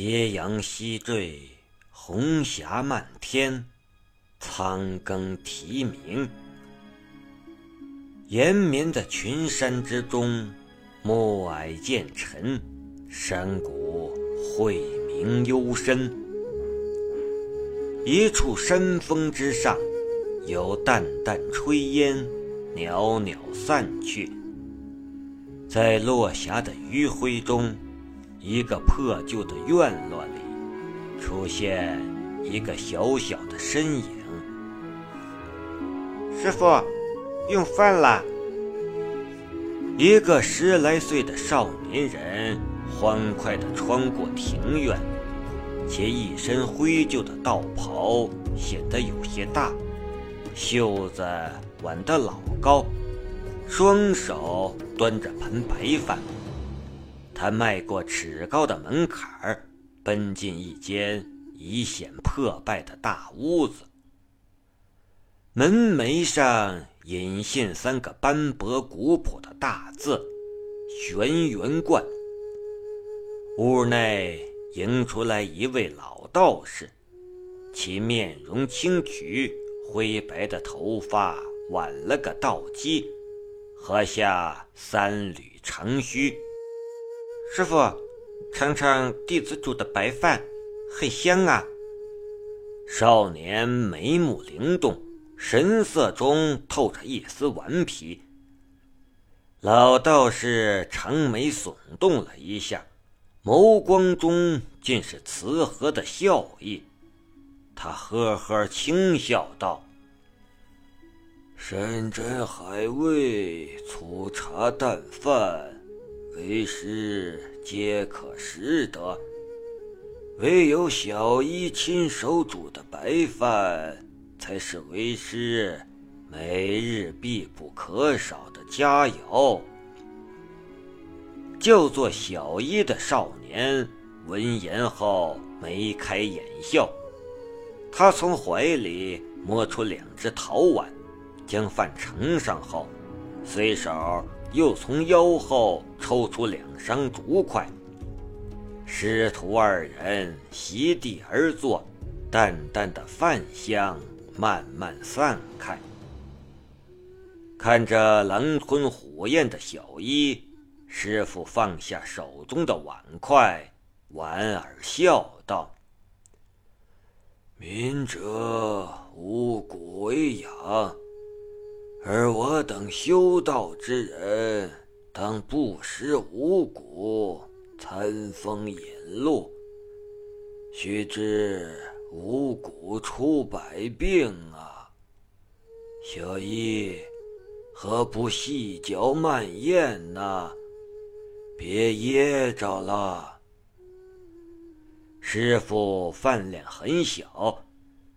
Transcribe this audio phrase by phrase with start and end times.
[0.00, 1.40] 斜阳西坠，
[1.90, 3.64] 红霞漫天，
[4.38, 6.30] 苍更啼鸣。
[8.28, 10.48] 延绵的群山之中，
[11.02, 12.62] 暮霭渐沉，
[13.08, 16.16] 山谷晦明幽深。
[18.06, 19.76] 一处山峰之上，
[20.46, 22.24] 有淡淡炊烟，
[22.72, 24.30] 袅袅散去。
[25.68, 27.74] 在落霞的余晖中，
[28.40, 32.00] 一个破旧的院落里，出现
[32.44, 34.04] 一个小小的身影。
[36.40, 36.66] 师傅，
[37.50, 38.22] 用饭了。
[39.96, 42.56] 一个十来岁的少年人
[42.88, 44.96] 欢快地穿过庭院，
[45.88, 49.72] 且一身灰旧的道袍显得有些大，
[50.54, 51.26] 袖子
[51.82, 52.86] 挽得老高。
[53.68, 56.18] 双手端着盆白饭，
[57.40, 59.64] 他迈过尺高的门槛儿，
[60.02, 63.84] 奔进一间已显破败的大屋子。
[65.52, 70.20] 门楣上隐现三个斑驳古朴的大字
[71.00, 72.04] “玄元观”。
[73.56, 74.44] 屋内
[74.74, 76.90] 迎出来一位老道士，
[77.72, 79.52] 其面容清癯，
[79.86, 83.04] 灰白的头发挽了个倒髻。
[83.80, 86.36] 颌下三缕长须，
[87.50, 87.76] 师傅，
[88.52, 90.44] 尝尝弟子煮的白饭，
[90.92, 91.64] 很香啊。
[92.86, 95.02] 少年眉目灵动，
[95.36, 98.20] 神色中透着一丝顽皮。
[99.60, 102.86] 老道士长眉耸动了一下，
[103.42, 106.82] 眸光中尽是慈和的笑意。
[107.74, 109.82] 他呵呵轻笑道。
[111.56, 115.77] 山珍海味、粗茶淡饭，
[116.38, 119.18] 为师皆可食得。
[120.38, 123.98] 唯有小一亲手煮的白饭，
[124.38, 125.80] 才是为师
[126.30, 129.60] 每日必不可少的佳肴。
[131.58, 133.86] 叫做小一的少年
[134.28, 136.88] 闻言后眉开眼笑，
[137.90, 140.88] 他从怀里摸出两只陶碗。
[141.48, 142.86] 将饭盛上后，
[143.42, 143.90] 随手
[144.52, 147.68] 又从腰后抽出两张竹筷。
[148.86, 151.84] 师徒二人席地而坐，
[152.30, 154.00] 淡淡的饭香
[154.36, 155.78] 慢慢散开。
[157.58, 160.42] 看着狼吞虎咽的小一，
[160.86, 163.70] 师傅放下手中的碗筷，
[164.08, 165.74] 莞尔笑道
[167.58, 170.96] ：“民者五谷为养。”
[172.10, 174.70] 而我等修道之人，
[175.12, 177.38] 当不食五谷，
[177.78, 179.52] 餐风饮露。
[180.72, 181.70] 须知
[182.10, 184.88] 五谷出百病啊！
[186.02, 186.96] 小医，
[187.74, 190.50] 何不细嚼慢咽呢？
[191.58, 193.38] 别噎着了。
[195.20, 197.62] 师傅饭量很小，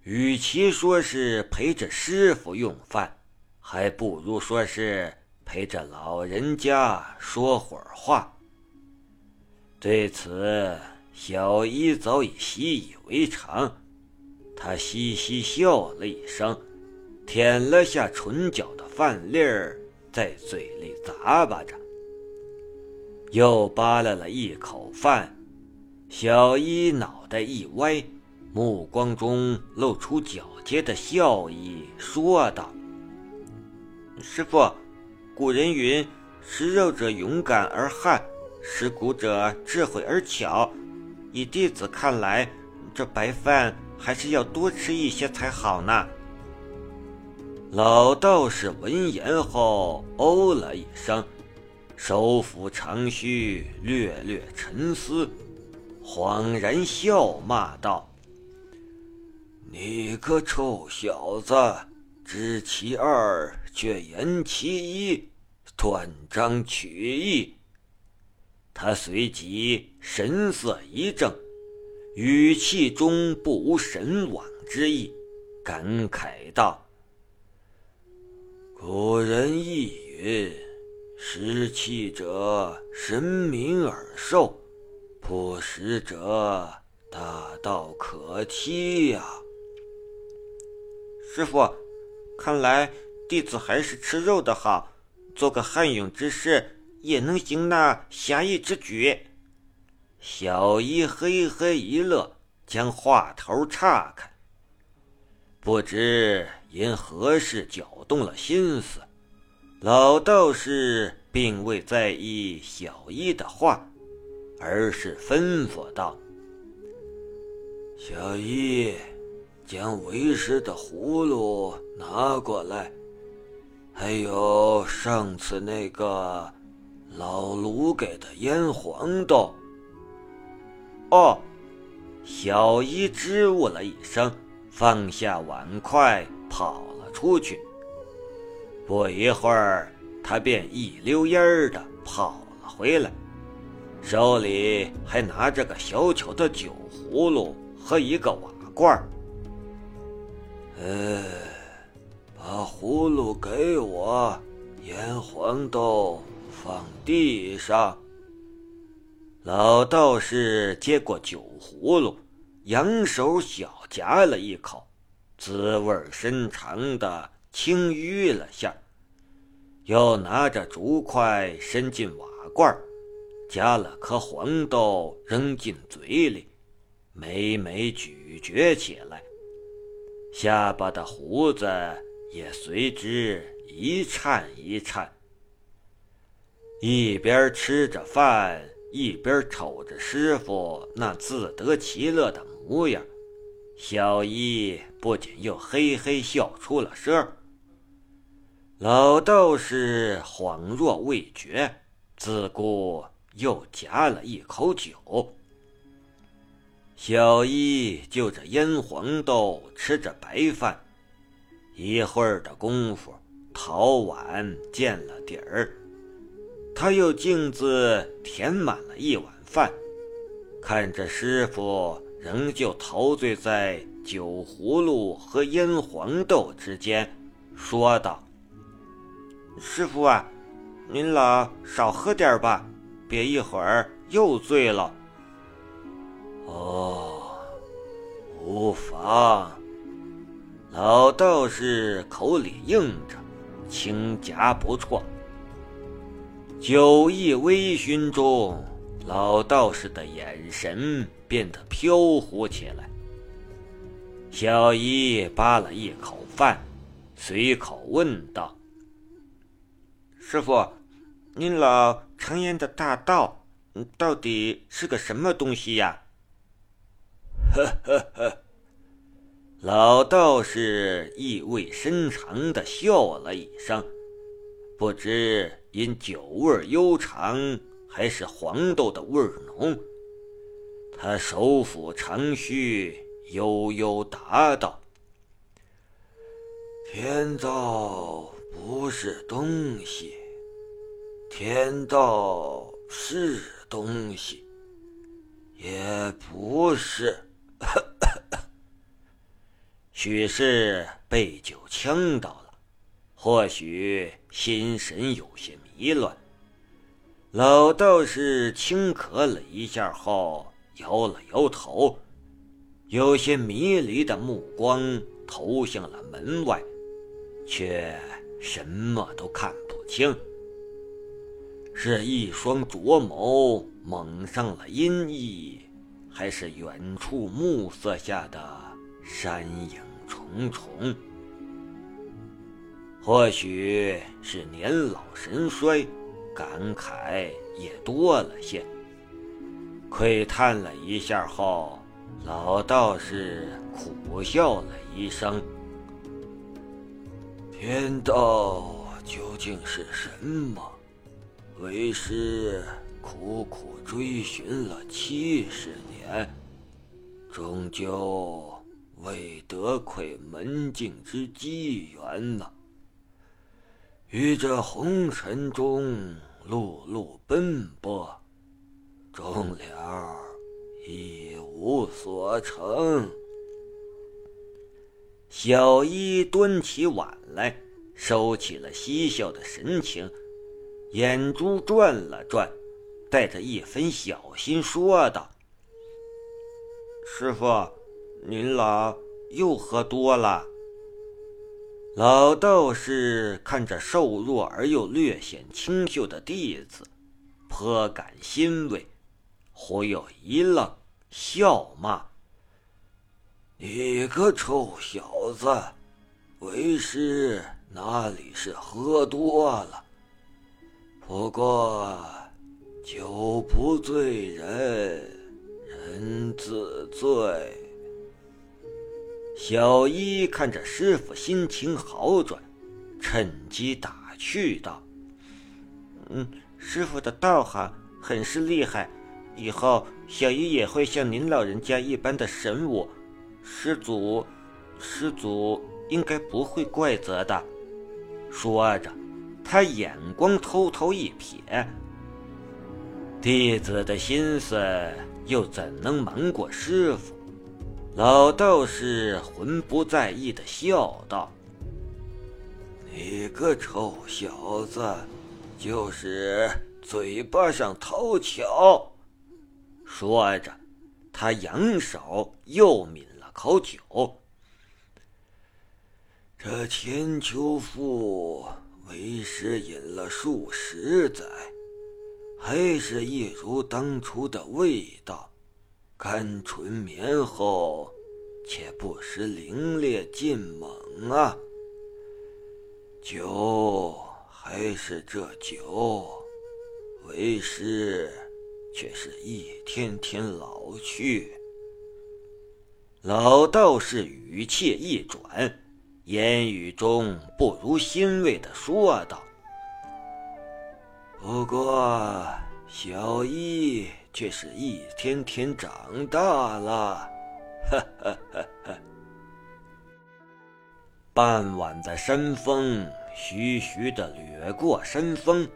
[0.03, 3.17] 与其说是陪着师傅用饭。
[3.61, 5.13] 还不如说是
[5.45, 8.35] 陪着老人家说会儿话。
[9.79, 10.77] 对此，
[11.13, 13.77] 小一早已习以为常。
[14.55, 16.59] 他嘻嘻笑了一声，
[17.25, 19.79] 舔了下唇角的饭粒儿，
[20.11, 21.75] 在嘴里咂巴着，
[23.31, 25.35] 又扒拉了一口饭。
[26.09, 28.03] 小一脑袋一歪，
[28.53, 32.69] 目光中露出狡黠的笑意，说道。
[34.21, 34.71] 师傅，
[35.33, 36.07] 古人云
[36.45, 38.21] ：“食肉者勇敢而悍，
[38.61, 40.71] 食骨者智慧而巧。”
[41.33, 42.47] 以弟子看来，
[42.93, 46.07] 这白饭还是要多吃一些才好呢。
[47.71, 51.23] 老道士闻言后，哦了一声，
[51.95, 55.29] 手抚长须，略略沉思，
[56.03, 58.07] 恍然笑骂道
[59.71, 61.55] ：“你个臭小子，
[62.25, 64.67] 知其二！”却言其
[65.09, 65.29] 一，
[65.77, 67.55] 断章取义。
[68.73, 71.33] 他随即神色一正，
[72.15, 75.13] 语气中不无神往之意，
[75.63, 76.85] 感慨道
[78.77, 80.51] ：“古人亦云，
[81.17, 84.59] 食气者神明耳寿，
[85.19, 86.69] 不食者
[87.11, 89.23] 大道可期呀。”
[91.33, 91.69] 师傅，
[92.37, 92.91] 看来。
[93.31, 94.91] 弟子还是吃肉的好，
[95.33, 99.17] 做个悍勇之士也能行那侠义之举。
[100.19, 102.35] 小一嘿嘿一乐，
[102.67, 104.29] 将话头岔开。
[105.61, 108.99] 不知因何事搅动了心思，
[109.79, 113.89] 老道士并未在意小一的话，
[114.59, 116.17] 而是吩咐道
[117.97, 118.93] ：“小一，
[119.65, 122.91] 将为师的葫芦拿过来。”
[123.93, 126.51] 还有上次那个
[127.15, 129.53] 老卢给的腌黄豆。
[131.11, 131.37] 哦，
[132.23, 134.31] 小姨支吾了一声，
[134.69, 137.59] 放下碗筷跑了出去。
[138.87, 139.91] 不一会儿，
[140.23, 143.11] 他便一溜烟儿的跑了回来，
[144.01, 149.07] 手里还拿着个小巧的酒葫芦和一个瓦罐儿。
[150.79, 151.50] 呃。
[152.43, 154.35] 把葫芦给我，
[154.83, 157.95] 腌黄豆放地上。
[159.43, 162.17] 老道士接过酒葫芦，
[162.63, 164.83] 扬手小夹了一口，
[165.37, 168.75] 滋味深长的轻吁了下，
[169.83, 172.75] 又拿着竹筷伸进瓦罐，
[173.51, 176.47] 夹了颗黄豆扔进嘴里，
[177.13, 179.21] 每每咀嚼起来，
[180.33, 181.67] 下巴的胡子。
[182.31, 185.11] 也随之一颤一颤，
[186.81, 193.05] 一边吃着饭，一边瞅着师傅那自得其乐的模样，
[193.77, 197.33] 小一不仅又嘿嘿笑出了声。
[198.79, 201.81] 老道士恍若未觉，
[202.15, 203.03] 自顾
[203.35, 205.35] 又夹了一口酒。
[206.95, 210.81] 小一就着腌黄豆，吃着白饭。
[211.75, 213.13] 一会儿的功夫，
[213.53, 215.71] 陶碗见了底儿，
[216.75, 219.71] 他又径自填满了一碗饭，
[220.61, 227.09] 看着师傅仍旧陶醉在酒葫芦和腌黄豆之间，
[227.55, 228.21] 说道
[229.59, 230.27] ：“师傅啊，
[230.89, 232.65] 您老少喝点吧，
[233.07, 234.93] 别一会儿又醉了。”
[236.45, 237.37] 哦，
[238.43, 239.51] 无妨。
[240.71, 243.17] 老道士口里应着，
[243.67, 245.03] 轻夹不错。
[246.61, 248.63] 酒意微醺中，
[249.05, 252.89] 老道士的眼神变得飘忽起来。
[254.31, 256.57] 小姨扒了一口饭，
[257.17, 258.55] 随口问道
[260.21, 260.65] ：“师傅，
[261.35, 263.45] 您老常言的大道，
[263.97, 266.01] 到底是个什么东西呀？”
[267.53, 268.40] 呵呵呵。
[269.61, 273.85] 老道士意味深长地笑了一声，
[274.75, 279.79] 不知因酒味悠长，还是黄豆的味浓。
[280.97, 284.81] 他手抚长须，悠悠答道
[286.91, 290.15] ：“天道不是东西，
[291.29, 293.39] 天道是
[293.69, 294.43] 东西，
[295.53, 297.15] 也不是。”
[300.03, 302.53] 许是被酒呛到了，
[303.13, 306.17] 或许心神有些迷乱。
[307.29, 311.99] 老道士轻咳了一下后，摇了摇头，
[312.87, 316.59] 有些迷离的目光投向了门外，
[317.45, 317.95] 却
[318.41, 320.17] 什么都看不清。
[321.75, 325.59] 是一双浊眸蒙上了阴翳，
[326.09, 328.41] 还是远处暮色下的
[329.03, 329.79] 山影？
[330.11, 330.93] 重重，
[333.01, 335.87] 或许是年老神衰，
[336.35, 338.65] 感慨也多了些。
[339.89, 341.79] 窥探了一下后，
[342.25, 345.41] 老道士苦笑了一声
[347.57, 348.75] ：“天道
[349.05, 350.61] 究竟是什么？
[351.59, 352.61] 为师
[353.01, 356.29] 苦苦追寻了七十年，
[357.31, 358.43] 终究……”
[359.03, 362.51] 未得窥门径之机缘呢。
[364.09, 365.83] 于这红尘中
[366.47, 368.13] 碌碌奔波，
[369.11, 370.15] 终了
[370.87, 373.09] 一无所成。
[375.29, 377.59] 小一端起碗来，
[377.95, 380.07] 收起了嬉笑的神情，
[380.91, 382.51] 眼珠转了转，
[383.09, 385.31] 带着一分小心说道
[387.07, 387.45] ：“师傅。”
[388.23, 388.95] 您老
[389.31, 390.45] 又喝多了。
[391.95, 396.83] 老道士看着瘦弱而又略显清秀的弟子，
[397.49, 398.85] 颇感欣慰，
[399.51, 400.71] 忽又一愣，
[401.09, 402.05] 笑骂
[403.57, 405.49] ：“你个臭小子，
[406.39, 409.83] 为师哪里是喝多了？
[411.07, 411.99] 不过
[412.85, 415.11] 酒不醉人，
[415.67, 417.57] 人自醉。”
[419.43, 422.39] 小一看着师傅心情好转，
[422.99, 424.79] 趁机打趣道
[426.11, 426.27] ：“嗯，
[426.59, 428.87] 师傅的道行很是厉害，
[429.35, 432.87] 以后小一也会像您老人家一般的神武，
[433.41, 434.23] 师祖，
[434.79, 437.43] 师祖应该不会怪责的。”
[438.29, 438.93] 说着，
[439.43, 441.65] 他眼光偷偷一瞥，
[443.19, 444.63] 弟子的心思
[445.25, 447.15] 又怎能瞒过师傅？
[447.93, 451.29] 老道士浑不在意的笑道
[452.89, 454.95] ：“你个臭小子，
[455.59, 456.49] 就是
[456.81, 458.89] 嘴巴上讨巧。”
[459.85, 460.55] 说着，
[461.11, 463.77] 他扬手又抿了口酒。
[466.39, 468.47] 这千秋赋
[468.87, 471.25] 为师饮了数十载，
[472.39, 475.30] 还是一如当初的味道。
[476.03, 477.93] 甘醇绵厚，
[478.43, 481.37] 且不失凌冽劲猛啊！
[483.03, 483.95] 酒
[484.27, 486.11] 还是这酒，
[487.03, 488.11] 为师
[488.73, 491.39] 却是一天天老去。
[493.03, 495.55] 老道士语气一转，
[496.05, 499.21] 言语中不如欣慰的说道
[501.21, 502.27] ：“不过
[502.71, 506.19] 小一……”却是一天天长大
[506.59, 507.09] 了，
[507.69, 508.77] 哈哈哈哈。
[511.13, 512.85] 傍晚的山风
[513.15, 515.47] 徐徐地掠过山峰，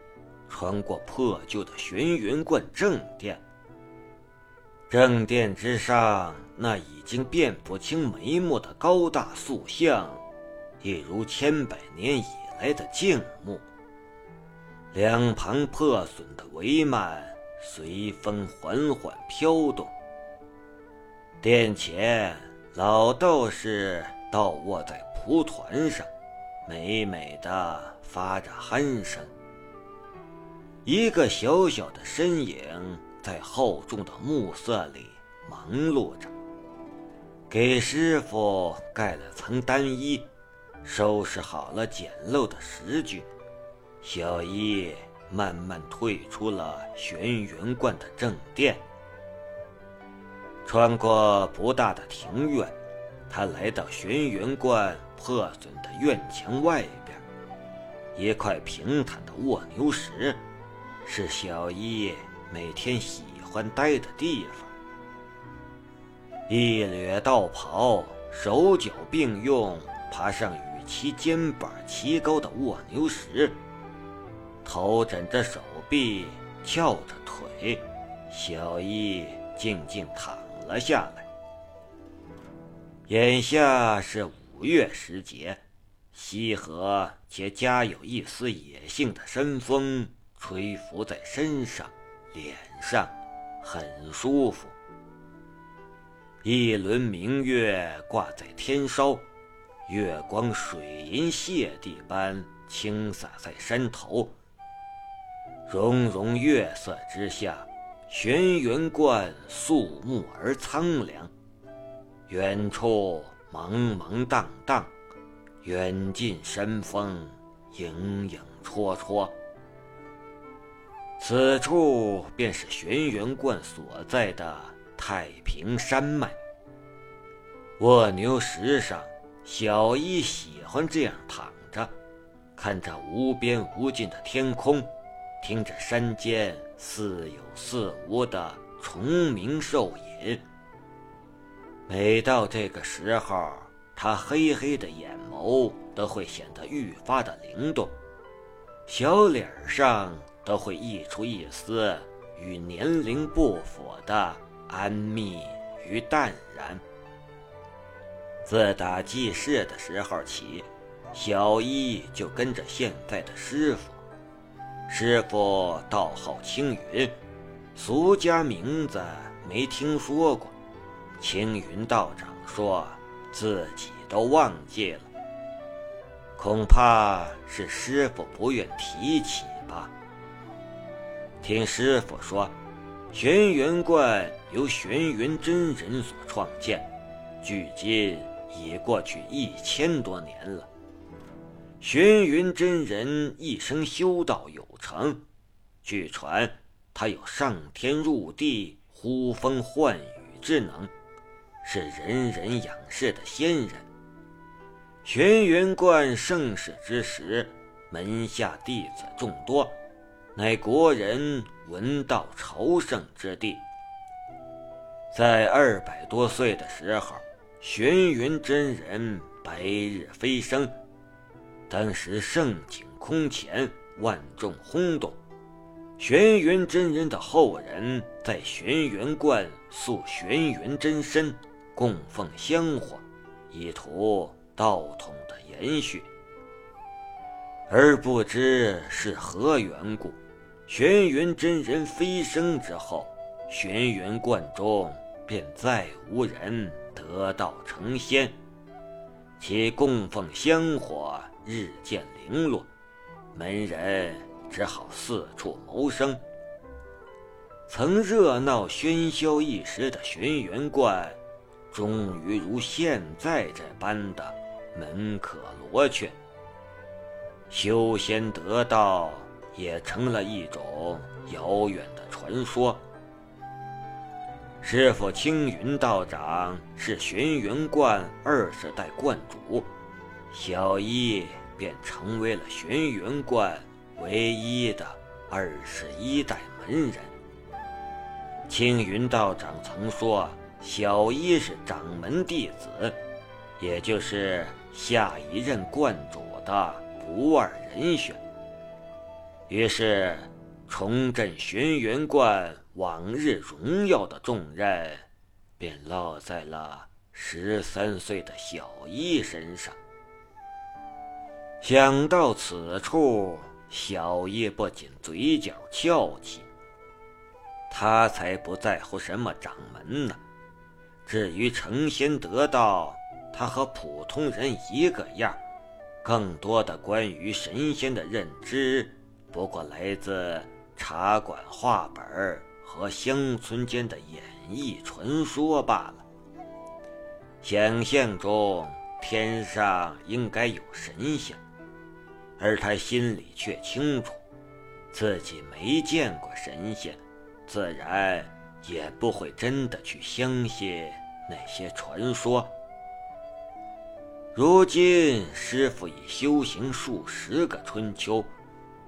[0.48, 3.38] 穿过破旧的玄云观正殿。
[4.90, 10.10] 正殿之上，那已经辨不清眉目的高大塑像，
[10.82, 12.24] 一如千百年以
[12.58, 13.60] 来的静木。
[14.96, 17.22] 两旁破损的帷幔。
[17.68, 19.88] 随风缓缓飘动。
[21.42, 22.34] 殿前，
[22.76, 26.06] 老道士倒卧在蒲团上，
[26.70, 29.22] 美美的发着鼾声。
[30.84, 32.56] 一个小小的身影
[33.24, 35.08] 在厚重的暮色里
[35.50, 36.30] 忙碌着，
[37.50, 40.24] 给师傅盖了层单衣，
[40.84, 43.24] 收拾好了简陋的食具。
[44.06, 44.94] 小一。
[45.32, 48.78] 慢慢退出了玄云观的正殿，
[50.68, 52.72] 穿过不大的庭院，
[53.28, 57.20] 他来到玄云观破损的院墙外边。
[58.16, 60.36] 一块平坦的卧牛石，
[61.08, 62.14] 是小一
[62.54, 66.50] 每天喜欢待的地方。
[66.50, 69.78] 一掠道袍，手脚并用，
[70.14, 73.52] 爬上与其肩膀齐高的卧牛石。
[74.76, 76.26] 头枕着手臂，
[76.66, 77.80] 翘着腿，
[78.30, 79.26] 小一
[79.58, 81.26] 静静躺了下来。
[83.08, 85.58] 眼下是五月时节，
[86.12, 90.06] 西河且夹有一丝野性的山风
[90.38, 91.90] 吹拂在身上、
[92.34, 93.08] 脸上，
[93.64, 94.68] 很舒服。
[96.44, 99.18] 一轮明月挂在天梢，
[99.90, 104.30] 月光水银泻地般倾洒在山头。
[105.68, 107.58] 融融月色之下，
[108.08, 111.28] 玄云观肃穆而苍凉。
[112.28, 114.86] 远处茫茫荡荡，
[115.64, 117.28] 远近山峰
[117.78, 119.28] 影影绰绰。
[121.20, 124.56] 此处便是玄元观所在的
[124.96, 126.32] 太平山脉。
[127.80, 129.02] 卧牛石上，
[129.44, 131.90] 小一喜欢这样躺着，
[132.56, 134.86] 看着无边无尽的天空。
[135.48, 140.42] 听着山间似有似无的虫鸣兽饮，
[141.88, 143.54] 每到这个时候，
[143.96, 147.88] 他黑黑的眼眸都会显得愈发的灵动，
[148.88, 150.12] 小脸上
[150.44, 151.96] 都会溢出一丝
[152.42, 154.36] 与年龄不符的
[154.68, 155.38] 安谧
[155.88, 156.80] 与淡然。
[158.44, 160.64] 自打记事的时候起，
[161.14, 163.95] 小一就跟着现在的师傅。
[164.88, 167.10] 师傅道号青云，
[167.76, 169.02] 俗家名字
[169.50, 170.50] 没听说过。
[171.20, 172.86] 青云道长说
[173.32, 175.02] 自己都忘记了，
[176.38, 179.90] 恐怕是师傅不愿提起吧。
[181.42, 182.50] 听师傅说，
[183.12, 186.80] 玄元观由玄元真人所创建，
[187.44, 188.20] 距今
[188.56, 190.70] 已过去一千多年了。
[191.80, 195.20] 玄元真人一生修道有成，
[195.82, 196.48] 据传
[196.94, 200.88] 他有上天入地、呼风唤雨之能，
[201.66, 203.70] 是人人仰视的仙人。
[205.04, 207.50] 玄元观盛世之时，
[207.90, 209.68] 门下弟子众多。
[210.36, 213.56] 乃国人闻道朝圣之地。
[215.18, 217.16] 在二百多岁的时候，
[217.60, 220.72] 玄云真人白日飞升，
[221.68, 223.68] 当时盛景空前，
[224.00, 225.14] 万众轰动。
[225.98, 231.34] 玄元真人的后人在玄元观塑玄元真身，
[231.74, 233.00] 供奉香火，
[233.50, 236.04] 以图道统的延续。
[237.72, 240.12] 而不知是何缘故。
[240.68, 243.08] 玄元真人飞升之后，
[243.50, 244.94] 玄元观中
[245.26, 248.32] 便再无人得道成仙，
[249.40, 252.66] 其供奉香火日渐零落，
[253.36, 254.16] 门人
[254.50, 256.18] 只好四处谋生。
[257.68, 261.08] 曾热闹喧嚣一时的玄元观，
[261.72, 264.34] 终于如现在这般的
[264.80, 265.38] 门可
[265.72, 266.10] 罗雀，
[267.50, 269.12] 修仙得道。
[269.58, 271.00] 也成了一种
[271.32, 272.78] 遥远的传说。
[274.62, 279.64] 师傅青云道长是玄元观二十代观主，
[280.34, 281.26] 小一
[281.58, 283.58] 便成为了玄元观
[284.00, 284.86] 唯一的
[285.30, 286.94] 二十一代门人。
[288.48, 290.30] 青云道长曾说，
[290.62, 292.94] 小一是掌门弟子，
[293.60, 298.16] 也就是下一任观主的不二人选。
[299.48, 300.18] 于是，
[300.68, 304.92] 重振玄元观往日荣耀的重任，
[305.58, 309.74] 便落在了十三岁的小一身上。
[311.68, 313.40] 想到此处，
[313.72, 316.42] 小叶不仅嘴角翘起。
[317.72, 320.16] 他才不在乎什么掌门呢，
[321.08, 322.96] 至于成仙得道，
[323.34, 325.36] 他和普通人一个样。
[326.04, 328.88] 更多的关于神仙的认知。
[329.32, 330.40] 不过来自
[330.78, 336.06] 茶馆话本和乡村间的演绎传说罢了。
[337.42, 341.36] 想象中天上应该有神仙，
[342.40, 344.14] 而他心里却清楚，
[344.92, 346.98] 自己没见过神仙，
[347.48, 348.26] 自然
[348.68, 350.90] 也不会真的去相信
[351.30, 352.48] 那些传说。
[354.34, 358.24] 如今师傅已修行数十个春秋。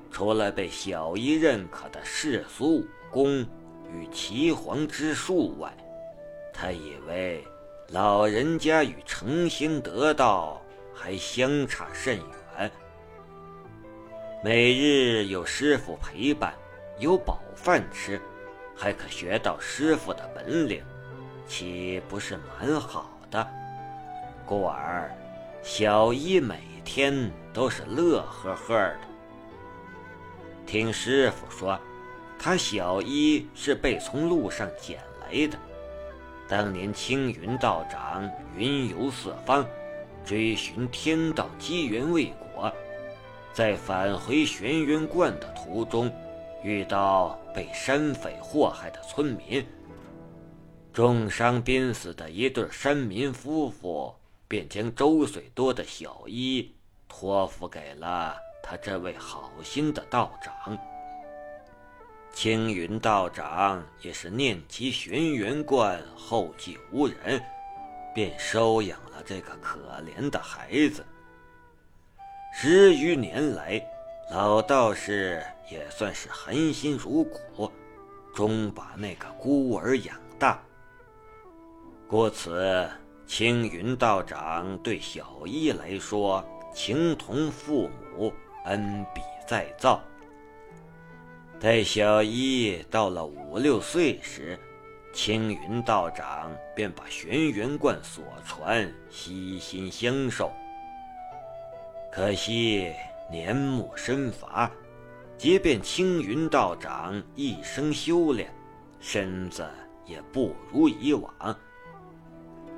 [0.09, 3.45] 除了被小姨认可的世俗武功
[3.91, 5.71] 与岐黄之术外，
[6.53, 7.43] 他以为
[7.89, 10.61] 老人家与成仙得道
[10.93, 12.36] 还相差甚远。
[14.47, 16.53] 每日有师傅陪伴，
[16.99, 18.17] 有饱饭吃，
[18.73, 20.81] 还可学到师傅的本领，
[21.45, 23.45] 岂不是蛮好的？
[24.45, 25.13] 故而，
[25.61, 28.99] 小一每天都是乐呵呵的。
[30.65, 31.77] 听师傅说，
[32.39, 35.59] 他小一是被从路上捡来的。
[36.47, 39.67] 当年青云道长云游四方，
[40.23, 42.46] 追寻天道机缘未果，
[43.57, 46.13] 在返回玄元观的途中，
[46.63, 49.65] 遇到被山匪祸害的村民，
[50.93, 54.13] 重伤濒死的一对山民夫妇，
[54.47, 56.71] 便将周岁多的小一
[57.07, 58.37] 托付给了。
[58.61, 60.77] 他这位好心的道长，
[62.31, 67.41] 青云道长也是念及玄元观后继无人，
[68.13, 71.03] 便收养了这个可怜的孩子。
[72.59, 73.79] 十余年来，
[74.31, 77.71] 老道士也算是含辛茹苦，
[78.33, 80.59] 终把那个孤儿养大。
[82.07, 82.89] 故此，
[83.27, 86.43] 青云道长对小一来说，
[86.73, 88.33] 情同父母。
[88.65, 90.01] 恩比再造。
[91.59, 94.59] 待小一到了五六岁时，
[95.13, 100.51] 青云道长便把玄元观所传悉心相授。
[102.11, 102.93] 可惜
[103.29, 104.71] 年暮身乏，
[105.37, 108.53] 即便青云道长一生修炼，
[108.99, 109.67] 身子
[110.05, 111.33] 也不如以往。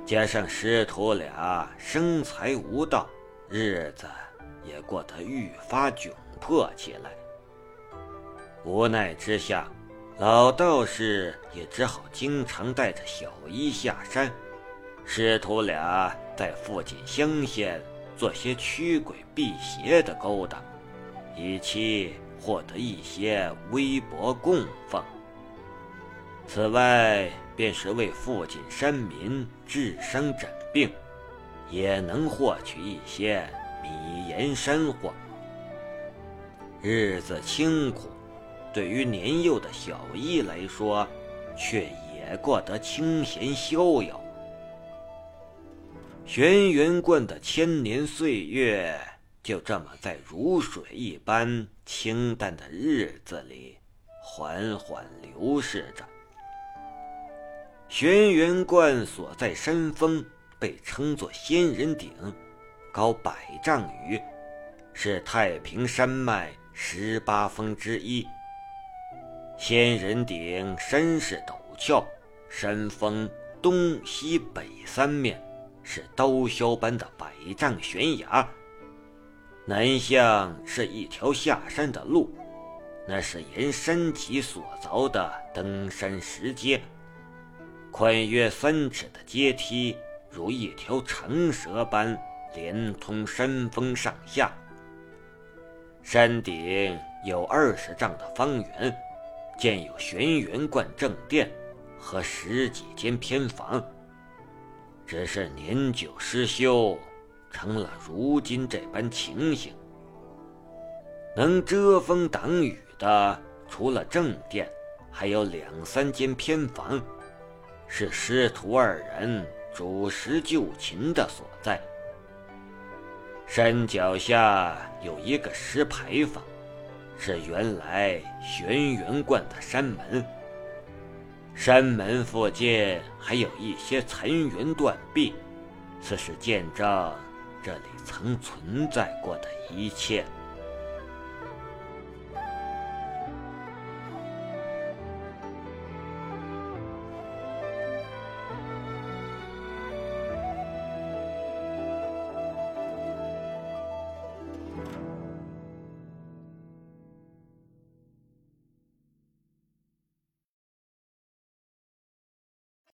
[0.04, 3.08] 加上师徒俩生财无道，
[3.48, 4.06] 日子……
[4.62, 7.10] 也过得愈发窘迫起来。
[8.62, 9.66] 无奈之下，
[10.18, 14.30] 老道士也只好经常带着小医下山，
[15.06, 17.80] 师徒俩在附近乡县
[18.20, 20.62] 做些驱鬼辟邪的勾当，
[21.34, 25.02] 以期获得一些微薄供奉。
[26.46, 30.92] 此外，便是为附近山民治伤诊病，
[31.70, 33.48] 也能获取一些
[33.82, 35.14] 米盐山货。
[36.82, 38.10] 日子清苦。
[38.70, 41.08] 对于年幼的小一来说，
[41.56, 44.19] 却也过得清闲逍遥。
[46.32, 48.96] 玄元观的千年岁月
[49.42, 53.76] 就这么在如水一般清淡的日子里
[54.22, 56.04] 缓缓流逝着。
[57.88, 60.24] 玄元观所在山峰
[60.60, 62.12] 被称作仙人顶，
[62.92, 64.16] 高百丈余，
[64.94, 68.24] 是太平山脉十八峰之一。
[69.58, 72.06] 仙人顶山势陡峭，
[72.48, 73.28] 山峰
[73.60, 75.42] 东西北三面
[75.82, 78.48] 是刀削般的百丈悬崖。
[79.66, 82.34] 南向是一条下山的路，
[83.06, 86.80] 那是沿山脊所凿的登山石阶，
[87.90, 89.96] 宽约三尺的阶梯
[90.30, 92.18] 如一条长蛇般
[92.54, 94.50] 连通山峰上下。
[96.02, 98.96] 山顶有二十丈的方圆。
[99.58, 101.52] 建有玄元观正殿
[101.98, 103.84] 和十几间偏房，
[105.10, 106.96] 只是年久失修，
[107.50, 109.74] 成了如今这般情形。
[111.34, 114.70] 能遮风挡雨的，除了正殿，
[115.10, 117.04] 还有两三间偏房，
[117.88, 119.44] 是师徒二人
[119.74, 121.80] 煮食就寝的所在。
[123.48, 126.40] 山脚下有一个石牌坊。
[127.18, 130.24] 是原来玄元观的山门，
[131.54, 135.34] 山门附近还有一些残垣断壁，
[136.00, 137.12] 此是见证
[137.62, 140.24] 这里曾存在过的一切。